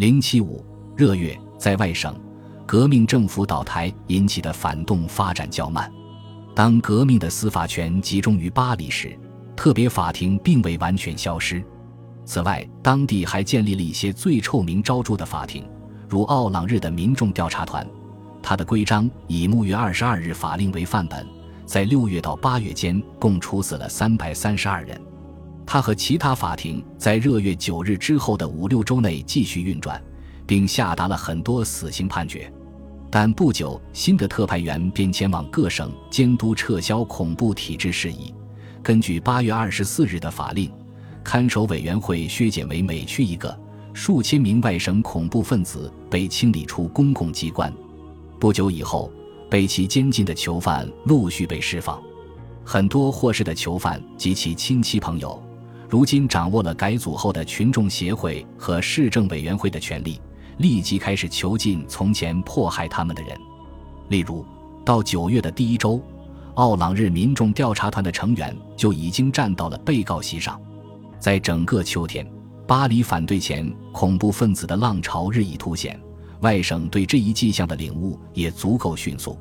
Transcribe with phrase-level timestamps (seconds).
[0.00, 0.64] 零七五
[0.96, 2.18] 热月，在外省，
[2.64, 5.92] 革命政府倒台引起的反动发展较慢。
[6.54, 9.14] 当革命的司法权集中于巴黎时，
[9.54, 11.62] 特别法庭并未完全消失。
[12.24, 15.68] 此外，当地还建立了一些最臭名昭著的法庭，
[16.08, 17.86] 如奥朗日的民众调查团。
[18.42, 21.26] 他的规章以木月二十二日法令为范本，
[21.66, 24.98] 在六月到八月间共处死了三百三十二人。
[25.72, 30.02] 他和其他法庭在热月九日之后的五六周内继续运转，
[30.44, 32.52] 并下达了很多死刑判决。
[33.08, 38.34] 但不久，新的特派员便前往各省监督撤销恐怖体制事宜。
[38.82, 40.68] 根据八月二十四日的法令，
[41.22, 43.56] 看守委员会削减为每区一个，
[43.92, 47.72] 数千名外省恐怖分子被清理出公共机关。
[48.40, 49.08] 不久以后，
[49.48, 52.02] 被其监禁的囚犯陆续被释放，
[52.64, 55.40] 很多获释的囚犯及其亲戚朋友。
[55.90, 60.20] 如今掌握了改组后的群众协会和市政委员会的权利，
[60.58, 63.36] 立即开始囚禁从前迫害他们的人。
[64.08, 64.46] 例如，
[64.84, 66.00] 到九月的第一周，
[66.54, 70.60] 奥朗日民众调查团的成员就已经站到了被告席上。
[71.18, 72.24] 在整个秋天，
[72.68, 76.00] 巴黎反对前恐怖分子的浪潮日益凸显，
[76.42, 79.36] 外省对这一迹象的领悟也足够迅速。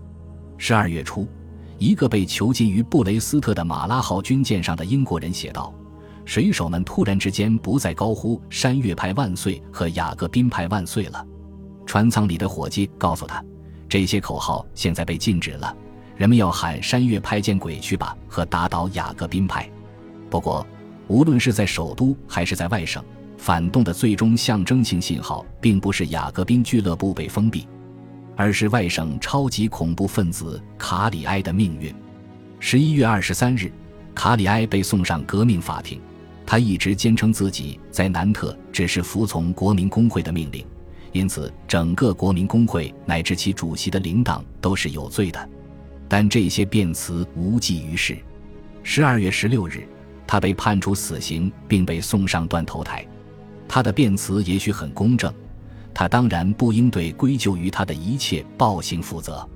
[0.57, 1.27] 十二月初，
[1.77, 5.71] 一个被囚禁于布雷斯特的马拉号军舰上的英国人写道。
[6.29, 11.25] 水手们突然之间不再高呼“山岳派万岁”和“雅各宾派万岁”了。
[11.87, 13.43] 船舱里的伙计告诉他，
[13.89, 15.75] 这些口号现在被禁止了，
[16.15, 19.67] 人们要喊“山岳派见鬼去吧”和“打倒雅各宾派”。
[20.29, 20.63] 不过，
[21.07, 23.03] 无论是在首都还是在外省，
[23.35, 27.67] 反动的最终象征性信号并不是雅各宾俱乐部被封闭，
[28.35, 31.91] 而是外省超级恐怖分子卡里埃的命运。
[32.59, 33.71] 十一月二十三日，
[34.13, 35.99] 卡里埃被送上革命法庭。
[36.49, 40.65] 他一直坚称自己在南特只是服从国民工会的命令，
[41.11, 45.49] 因此整个国民工会乃至其主席的领导都是有罪的。
[46.07, 48.17] 但这些辩词无济于事。
[48.81, 49.87] 十二月十六日，
[50.25, 53.05] 他被判处死刑，并被送上断头台。
[53.67, 55.31] 他的辩词也许很公正，
[55.93, 59.47] 他当然不应对归咎于他的一切暴行负责。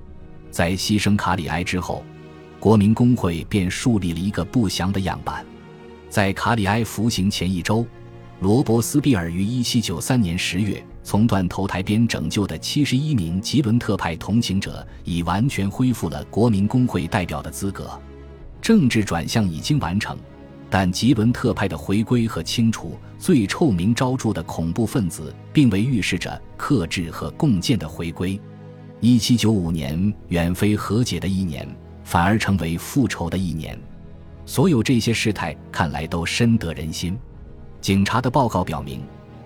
[0.48, 2.04] 在牺牲卡里埃之后，
[2.60, 5.44] 国民工会便树立了一个不祥的样板。
[6.14, 7.84] 在卡里埃服刑前一周，
[8.38, 18.00] 罗伯斯庇尔于1793年10月从断头台边拯救的71名吉伦特派同情者，已完全恢复了国民工会代表的资格。
[18.62, 20.16] 政治转向已经完成，
[20.70, 28.40] 但吉伦特派的回归和清除最臭名昭著的恐怖分子，并未预示着克制和共建的回归。
[29.00, 31.68] 1795年远非和解的一年，
[32.04, 33.76] 反而成为复仇的一年。
[34.46, 37.18] 所有这些事态看来都深得人心。
[37.80, 39.02] 警察的报告表明，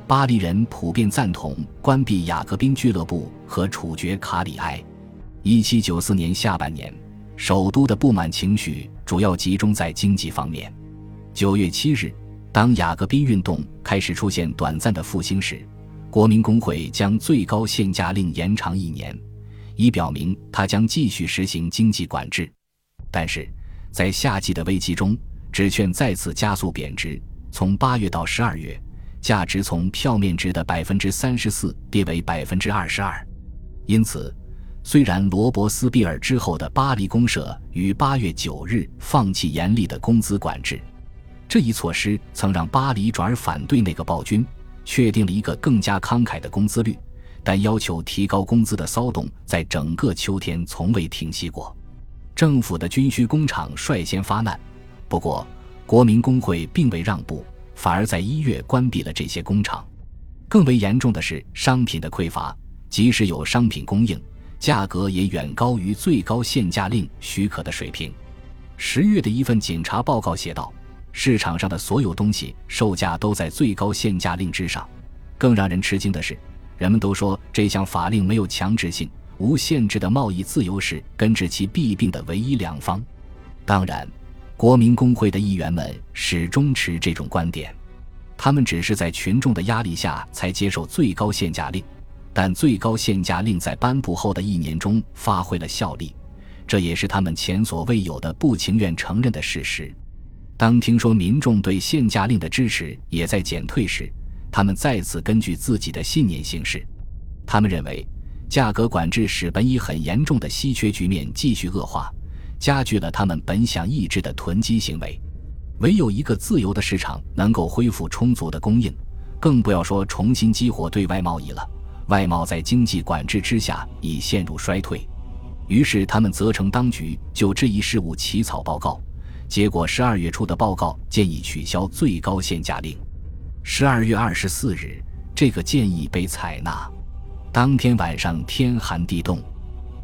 [0.07, 4.83] 巴黎人普遍赞同关闭雅各宾俱乐部和处决卡里埃。
[5.45, 6.93] 1794年下半年，
[7.37, 10.73] 首都的不满情绪主要集中在经济方面。
[11.35, 12.15] 9月7日，
[12.53, 15.67] 当雅各宾运动开始出现短暂的复兴时，
[16.11, 19.17] 国民工会将最高限价令延长一年，
[19.77, 22.51] 以表明他将继续实行经济管制。
[23.11, 23.49] 但是，
[23.91, 25.17] 在夏季的危机中，
[25.51, 27.21] 纸券再次加速贬值。
[27.51, 28.81] 从八月到十二月，
[29.21, 33.27] 价值从票面值的百分之三十四跌为百分之二十二。
[33.87, 34.35] 因此，
[34.85, 40.81] 虽然罗伯斯庇尔之后的巴黎公社于八月九日放弃严厉的工资管制，
[41.49, 44.47] 这一措施曾让巴黎转而反对那个暴君，
[44.85, 46.97] 确定了一个更加慷慨的工资率。
[47.43, 51.75] 但要求提高工资的骚动在整个秋天从未停息过。
[52.39, 54.57] 政府的军需工厂率先发难，
[55.09, 55.45] 不过
[55.85, 57.45] 国民工会并未让步，
[57.75, 59.85] 反而在一月关闭了这些工厂。
[60.49, 62.57] 更为严重的是商品的匮乏，
[62.89, 64.17] 即使有商品供应，
[64.61, 68.15] 价格也远高于最高限价令许可的水平。
[68.77, 70.73] 十月的一份警察报告写道
[71.11, 74.89] ：“市场上的所有东西售价都在最高限价令之上。”
[75.37, 76.39] 更让人吃惊的是，
[76.77, 79.11] 人们都说这项法令没有强制性。
[79.39, 83.03] 无限制的贸易自由是根治其弊病的唯一良方。
[83.65, 84.07] 当然，
[84.57, 87.73] 国民工会的议员们始终持这种观点，
[88.37, 91.83] 他们只是在群众的压力下才接受最高限价令。
[92.33, 96.15] 但最高限价令在颁布后的一年中发挥了效力，
[96.67, 99.93] 这也是他们前所未有的不情愿承认的事实。
[100.57, 104.13] 当听说民众对限价令的支持也在减退时，
[104.51, 106.85] 他们再次根据自己的信念行事。
[107.47, 108.07] 他们认为。
[108.49, 112.11] 价格管制使本已很严重的稀缺局面继续恶化，
[112.59, 115.21] 加剧了他们本想抑制的囤积行为。
[115.81, 118.93] 唯有一个自由的市场能够恢复充足的供应，
[119.39, 121.71] 更不要说重新激活对外贸易了。
[122.09, 125.07] 外贸在经济管制之下已陷入衰退，
[125.69, 128.99] 于是他们责成当局就这一事务起草报告。
[129.47, 132.99] 结果十二月初的报告建议取消最高限价令。
[133.63, 135.03] 十二月二十四日，
[135.35, 136.91] 这个建议被采纳。
[137.51, 139.41] 当天晚上天寒地冻，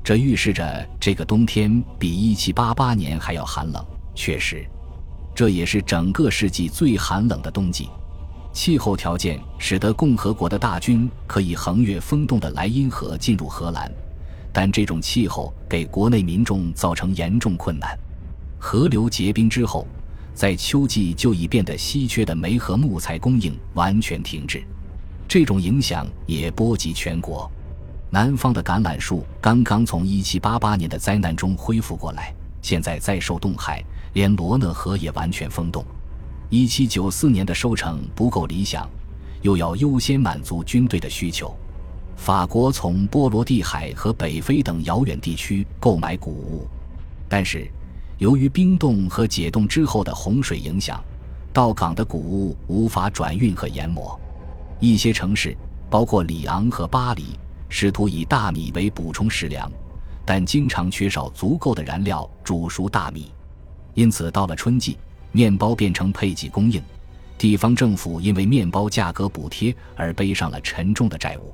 [0.03, 3.85] 这预示着这个冬天比一七八八年还要寒冷。
[4.15, 4.65] 确实，
[5.35, 7.89] 这也是整个世纪最寒冷的冬季。
[8.53, 13.93] 气候条件使得共和国的大军可以横越风冻的莱茵河进入荷兰，
[14.53, 17.97] 但这种气候给国内民众造成严重困难。
[18.59, 19.87] 河流结冰之后，
[20.33, 24.65] 在秋季就已变得稀缺的煤和木材供应完全停滞，
[25.27, 27.51] 这种影响也波及全国。
[28.11, 32.33] 南方的橄榄树刚刚从1788年的灾难中恢复过来，
[32.63, 33.83] 现在再受冻害，
[34.13, 35.85] 连罗讷河也完全封冻。
[36.49, 38.89] 一七九四年的收成不够理想，
[39.43, 41.53] 又要优先满足军队的需求。
[42.17, 46.69] 法国从波罗的海和北非等遥远地区购买谷物，
[47.29, 47.69] 但是
[48.19, 51.03] 由于冰冻和解冻之后的洪水影响，
[51.53, 54.17] 到港的谷物无法转运和研磨。
[54.81, 55.57] 一些城市，
[55.89, 57.39] 包括里昂和巴黎，
[57.69, 59.71] 试图以大米为补充食粮，
[60.25, 63.33] 但经常缺少足够的燃料煮熟大米，
[63.95, 64.99] 因此到了春季。
[65.33, 66.81] 面包变成配给供应，
[67.37, 71.53] 地方政府因为面包价格补贴而背上了沉重的债务。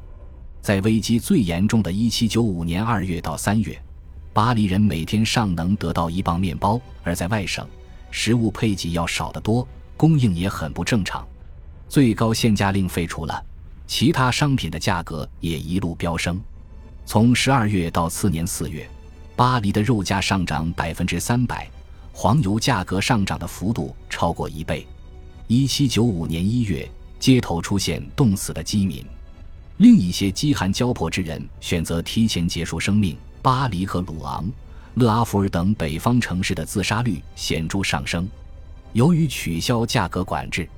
[0.61, 3.83] 在危机最严重的1795年2月到3月，
[4.35, 7.67] 巴黎人每天尚能得到一磅面包，而在外省，
[8.11, 9.67] 食物配给要少得多，
[9.97, 11.27] 供应也很不正常。
[11.91, 13.45] 最高限价令废除了，
[13.89, 16.41] 其他商品的价格也一路飙升。
[17.05, 18.89] 从十二月到次年四月，
[19.35, 21.69] 巴黎的肉价上涨百分之三百。
[22.13, 24.87] 黄油价格上涨的幅度超过一倍。
[25.49, 26.89] 一七九五年一月，
[27.19, 29.05] 街头出现冻死的饥民，
[29.79, 33.17] 另一些饥寒交迫之人选择提前结束生命。
[33.43, 34.49] 巴黎和鲁昂、
[34.95, 38.29] 勒阿弗尔等北方城市的自杀率显著上升。
[38.93, 40.69] 由于取消价格管制，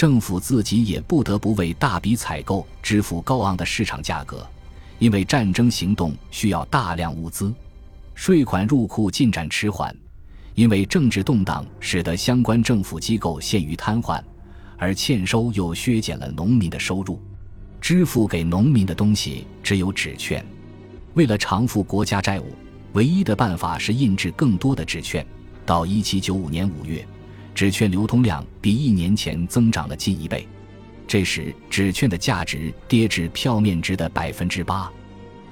[0.00, 4.48] 政府自己也不得不为大笔采购支付高昂的市场价格，
[4.98, 7.52] 因为战争行动需要大量物资，
[8.14, 9.94] 税款入库进展迟缓。
[10.54, 14.22] 因为政治动荡，使得相关政府机构陷于瘫痪，
[14.78, 17.20] 而欠收又削减了农民的收入，
[17.78, 20.42] 支付给农民的东西只有纸券。
[21.12, 22.54] 为了偿付国家债务，
[22.94, 25.26] 唯一的办法是印制更多的纸券。
[25.66, 27.06] 到1795年5月，
[27.54, 30.46] 纸券流通量比一年前增长了近一倍。
[31.06, 34.90] 这时，纸券的价值跌至票面值的百分之八。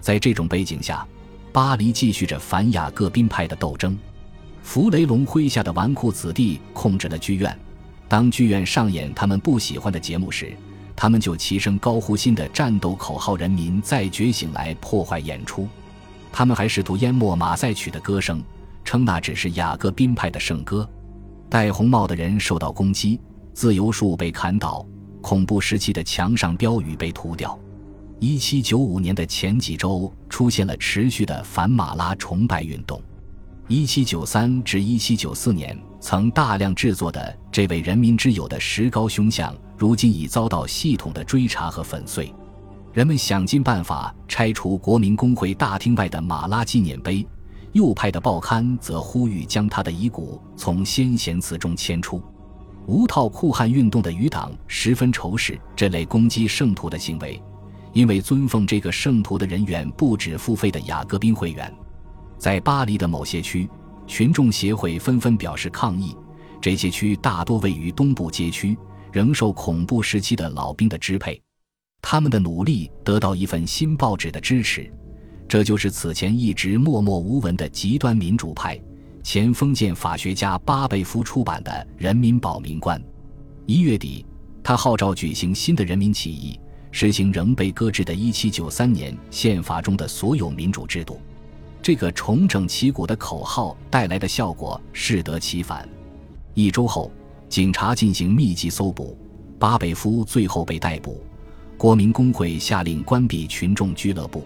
[0.01, 1.07] 在这种背景下，
[1.53, 3.99] 巴黎继续着反雅各宾派的斗争。
[4.63, 7.59] 弗雷龙麾下的纨绔子弟控制了剧院，
[8.07, 10.53] 当剧院上演他们不喜欢的节目时，
[10.95, 15.69] 他们就齐声高呼新的战斗口号：“人民再觉醒来！”破坏演出。
[16.31, 18.43] 他们还试图淹没马赛曲的歌声，
[18.85, 20.89] 称那只是雅各宾派的圣歌。
[21.51, 23.19] 戴红帽的人受到攻击，
[23.55, 24.87] 自由树被砍倒，
[25.23, 27.59] 恐怖时期的墙上标语被涂掉。
[28.21, 33.01] 一七九五年的前几周出现了持续的反马拉崇拜运动。
[33.67, 42.35] 一七九三至一七九四年曾大量制作的这位人民之友的石膏胸像，如今已遭到系统的追查和粉碎。
[42.93, 47.27] 人们想尽办法拆除国民工会大厅外的马拉纪念碑，
[47.79, 52.21] 右派的报刊则呼吁将他的遗骨从先贤祠中迁出。
[52.89, 57.41] 无套酷汉运动的余党十分仇视这类攻击圣徒的行为，
[57.93, 61.73] 因为尊奉这个圣徒的人员不止付费的雅各宾会员。
[62.37, 63.71] 在巴黎的某些区，
[64.09, 66.17] 群众协会纷纷表示抗议。
[66.61, 68.77] 这些区大多位于东部街区，
[69.13, 71.41] 仍受恐怖时期的老兵的支配。
[72.03, 74.93] 他们的努力得到一份新报纸的支持，
[75.49, 78.79] 这就是此前一直默默无闻的极端民主派、
[79.23, 83.01] 前封建法学家巴贝夫出版的《人民保民官》。
[83.65, 84.27] 一月底，
[84.63, 91.19] 他号召举行新的人民起义，实行仍被搁置的1793年宪法中的所有民主制度。
[91.81, 95.89] 这个重整旗鼓的口号带来的效果适得其反。
[96.53, 97.11] 一周后，
[97.49, 99.17] 警察进行密集搜捕，
[99.59, 101.25] 巴贝夫最后被逮捕。
[101.79, 104.45] 国民工会下令关闭群众俱乐部。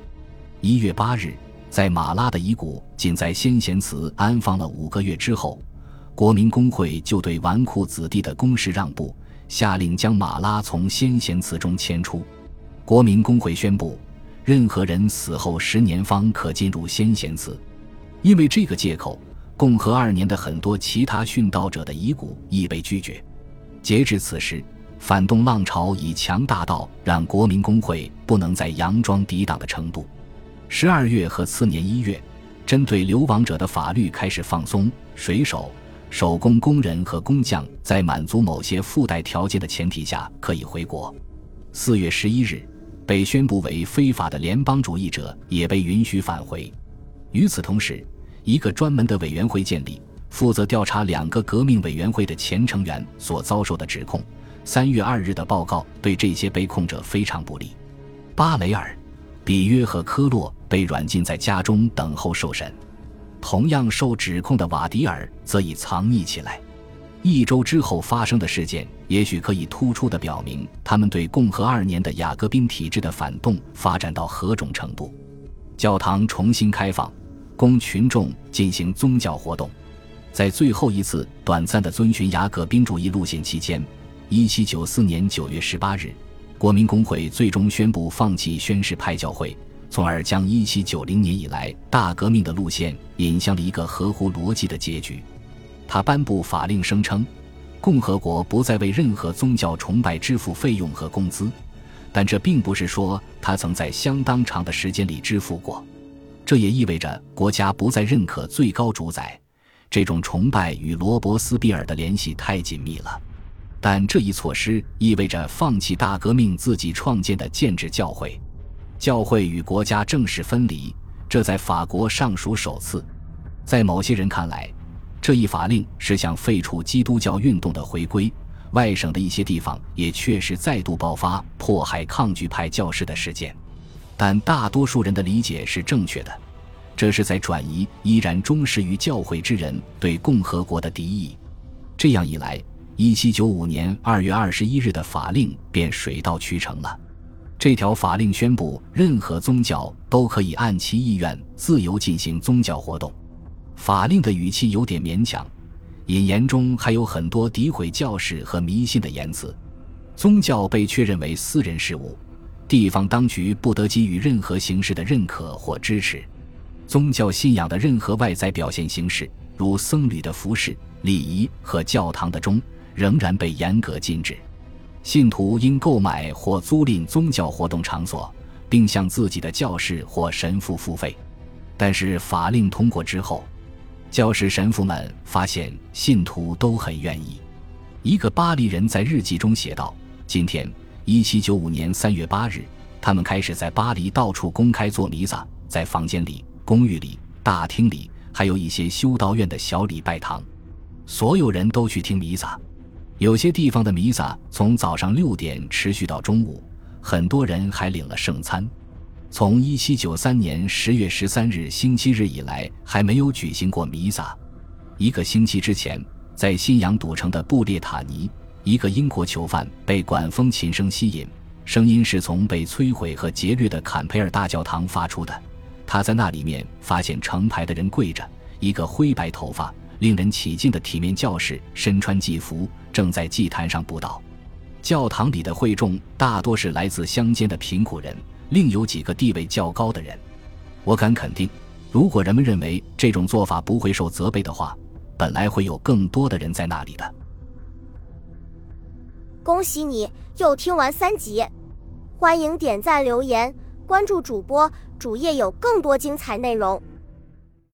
[0.65, 1.35] 一月八日，
[1.71, 5.61] 在马拉的遗骨仅在先贤祠安放了五个月之后，
[6.15, 9.13] 国民工会就对纨绔子弟的攻势让步，
[9.49, 12.23] 下令将马拉从先贤祠中迁出。
[12.85, 13.99] 国民工会宣布。
[14.45, 17.59] 任何人死后十年方可进入先贤祠，
[18.23, 19.19] 因为这个借口，
[19.57, 23.21] 共和二年的很多其他殉道者的遗骨亦被拒绝。
[23.83, 24.63] 截至此时，
[25.01, 30.07] 反动浪潮已强大到让国民工会不能再佯装抵挡的程度。
[30.75, 32.19] 十二月和次年一月，
[32.65, 35.71] 针对流亡者的法律开始放松，水手、
[36.09, 41.15] 手工工人和工匠在满足某些附带条件的前提下可以回国。
[41.75, 42.67] 四月十一日，
[43.07, 46.73] 被宣布为非法的联邦主义者也被允许返回。
[47.33, 48.03] 与此同时，
[48.43, 50.01] 一个专门的委员会建立，
[50.31, 54.23] 负责调查两个革命委员会的前成员所遭受的指控。
[54.65, 57.73] 三月二日的报告对这些被控者非常不利。
[58.35, 58.97] 巴雷尔、
[59.45, 62.73] 比约和科洛被软禁在家中等候受审，
[63.41, 66.61] 同样受指控的瓦迪尔则已藏匿起来。
[67.23, 75.15] 一周之后发生的事件，也许可以突出地表明他们对共和二年的雅各宾体制的反动发展到何种程度。
[75.77, 77.11] 教堂重新开放。
[77.55, 79.71] 供群众进行宗教活动，
[80.33, 83.81] 在最后一次短暂的遵循雅各宾主义路线期间，
[84.29, 86.13] 一七九四年九月十八日，
[86.63, 89.57] 国民工会最终宣布放弃宣誓派教会，
[89.91, 95.21] 从而将一七九零年以来大革命的路线引向了一个合乎逻辑的结局。
[95.89, 97.27] 他颁布法令，声称
[97.81, 101.51] 共和国不再为任何宗教崇拜支付费用和工资，
[102.13, 105.85] 但这并不是说他曾在相当长的时间里支付过。
[106.47, 109.37] 这也意味着国家不再认可最高主宰，
[109.91, 113.21] 这种崇拜与罗伯斯庇尔的联系太紧密了。
[113.83, 118.41] 但这一措施意味着放弃大革命自己创建的建制教会，
[118.97, 120.95] 教会与国家正式分离，
[121.29, 123.05] 这在法国尚属首次。
[123.65, 124.73] 在某些人看来，
[125.21, 128.33] 这一法令是向废除基督教运动的回归。
[128.71, 133.55] 外省的一些地方也确实再度爆发迫害抗拒派教士的事件。
[134.17, 136.41] 但大多数人的理解是正确的，
[136.95, 141.37] 这是在转移依然忠实于教会之人对共和国的敌意。
[141.97, 142.63] 这样一来
[142.97, 146.99] ，1795年2月21日的法令便水到渠成了。
[147.59, 153.13] 这条法令宣布，任何宗教都可以按其意愿自由进行宗教活动。
[153.77, 155.47] 法令的语气有点勉强，
[156.07, 159.55] 引言中还有很多诋毁教士和迷信的言辞。
[160.17, 162.17] 宗教被确认为私人事务。
[162.69, 166.25] 地方当局不得给予任何形式的认可或支持，
[166.87, 172.61] 宗教信仰的任何外在表现形式，如僧侣的服饰、礼仪和教堂的钟，
[172.95, 174.37] 仍然被严格禁止。
[175.03, 178.33] 信徒应购买或租赁宗教活动场所，
[178.69, 181.17] 并向自己的教士或神父付费。
[181.77, 183.45] 但是法令通过之后，
[184.11, 187.41] 教士神父们发现信徒都很愿意。
[188.03, 189.95] 一个巴黎人在日记中写道
[190.27, 190.71] ：“今天。”
[191.05, 192.63] 一七九五年三月八日，
[193.01, 200.41] 他们开始在巴黎到处公开做弥撒，在房间里、公寓里、大厅里，还有一些修道院的小礼拜堂，
[201.05, 202.57] 所有人都去听弥撒。
[203.23, 206.61] 有些地方的弥撒从早上六点持续到中午，
[207.01, 208.69] 很多人还领了圣餐。
[209.31, 214.37] 从一七九三年十月十三日星期日以来，还没有举行过弥撒。
[214.99, 218.29] 一个星期之前，在信仰赌城的布列塔尼。
[218.65, 221.25] 一个英国囚犯被管风琴声吸引，
[221.65, 225.43] 声音是从被摧毁和劫掠的坎培尔大教堂发出的。
[225.87, 234.21] 他在那里面发现成排的人跪着，一个灰白头发、令人起敬的体面教士身穿祭服，正在祭坛上布道。
[234.83, 238.17] 教堂里的会众大多是来自乡间的贫苦人，
[238.51, 240.19] 另有几个地位较高的人。
[240.83, 241.49] 我敢肯定，
[241.93, 244.77] 如果人们认为这种做法不会受责备的话，
[245.17, 247.15] 本来会有更多的人在那里的。
[249.45, 251.47] 恭喜你又听完三集，
[252.19, 253.55] 欢迎点赞、留言、
[253.87, 254.69] 关注主播，
[254.99, 256.83] 主页有更多精彩内容。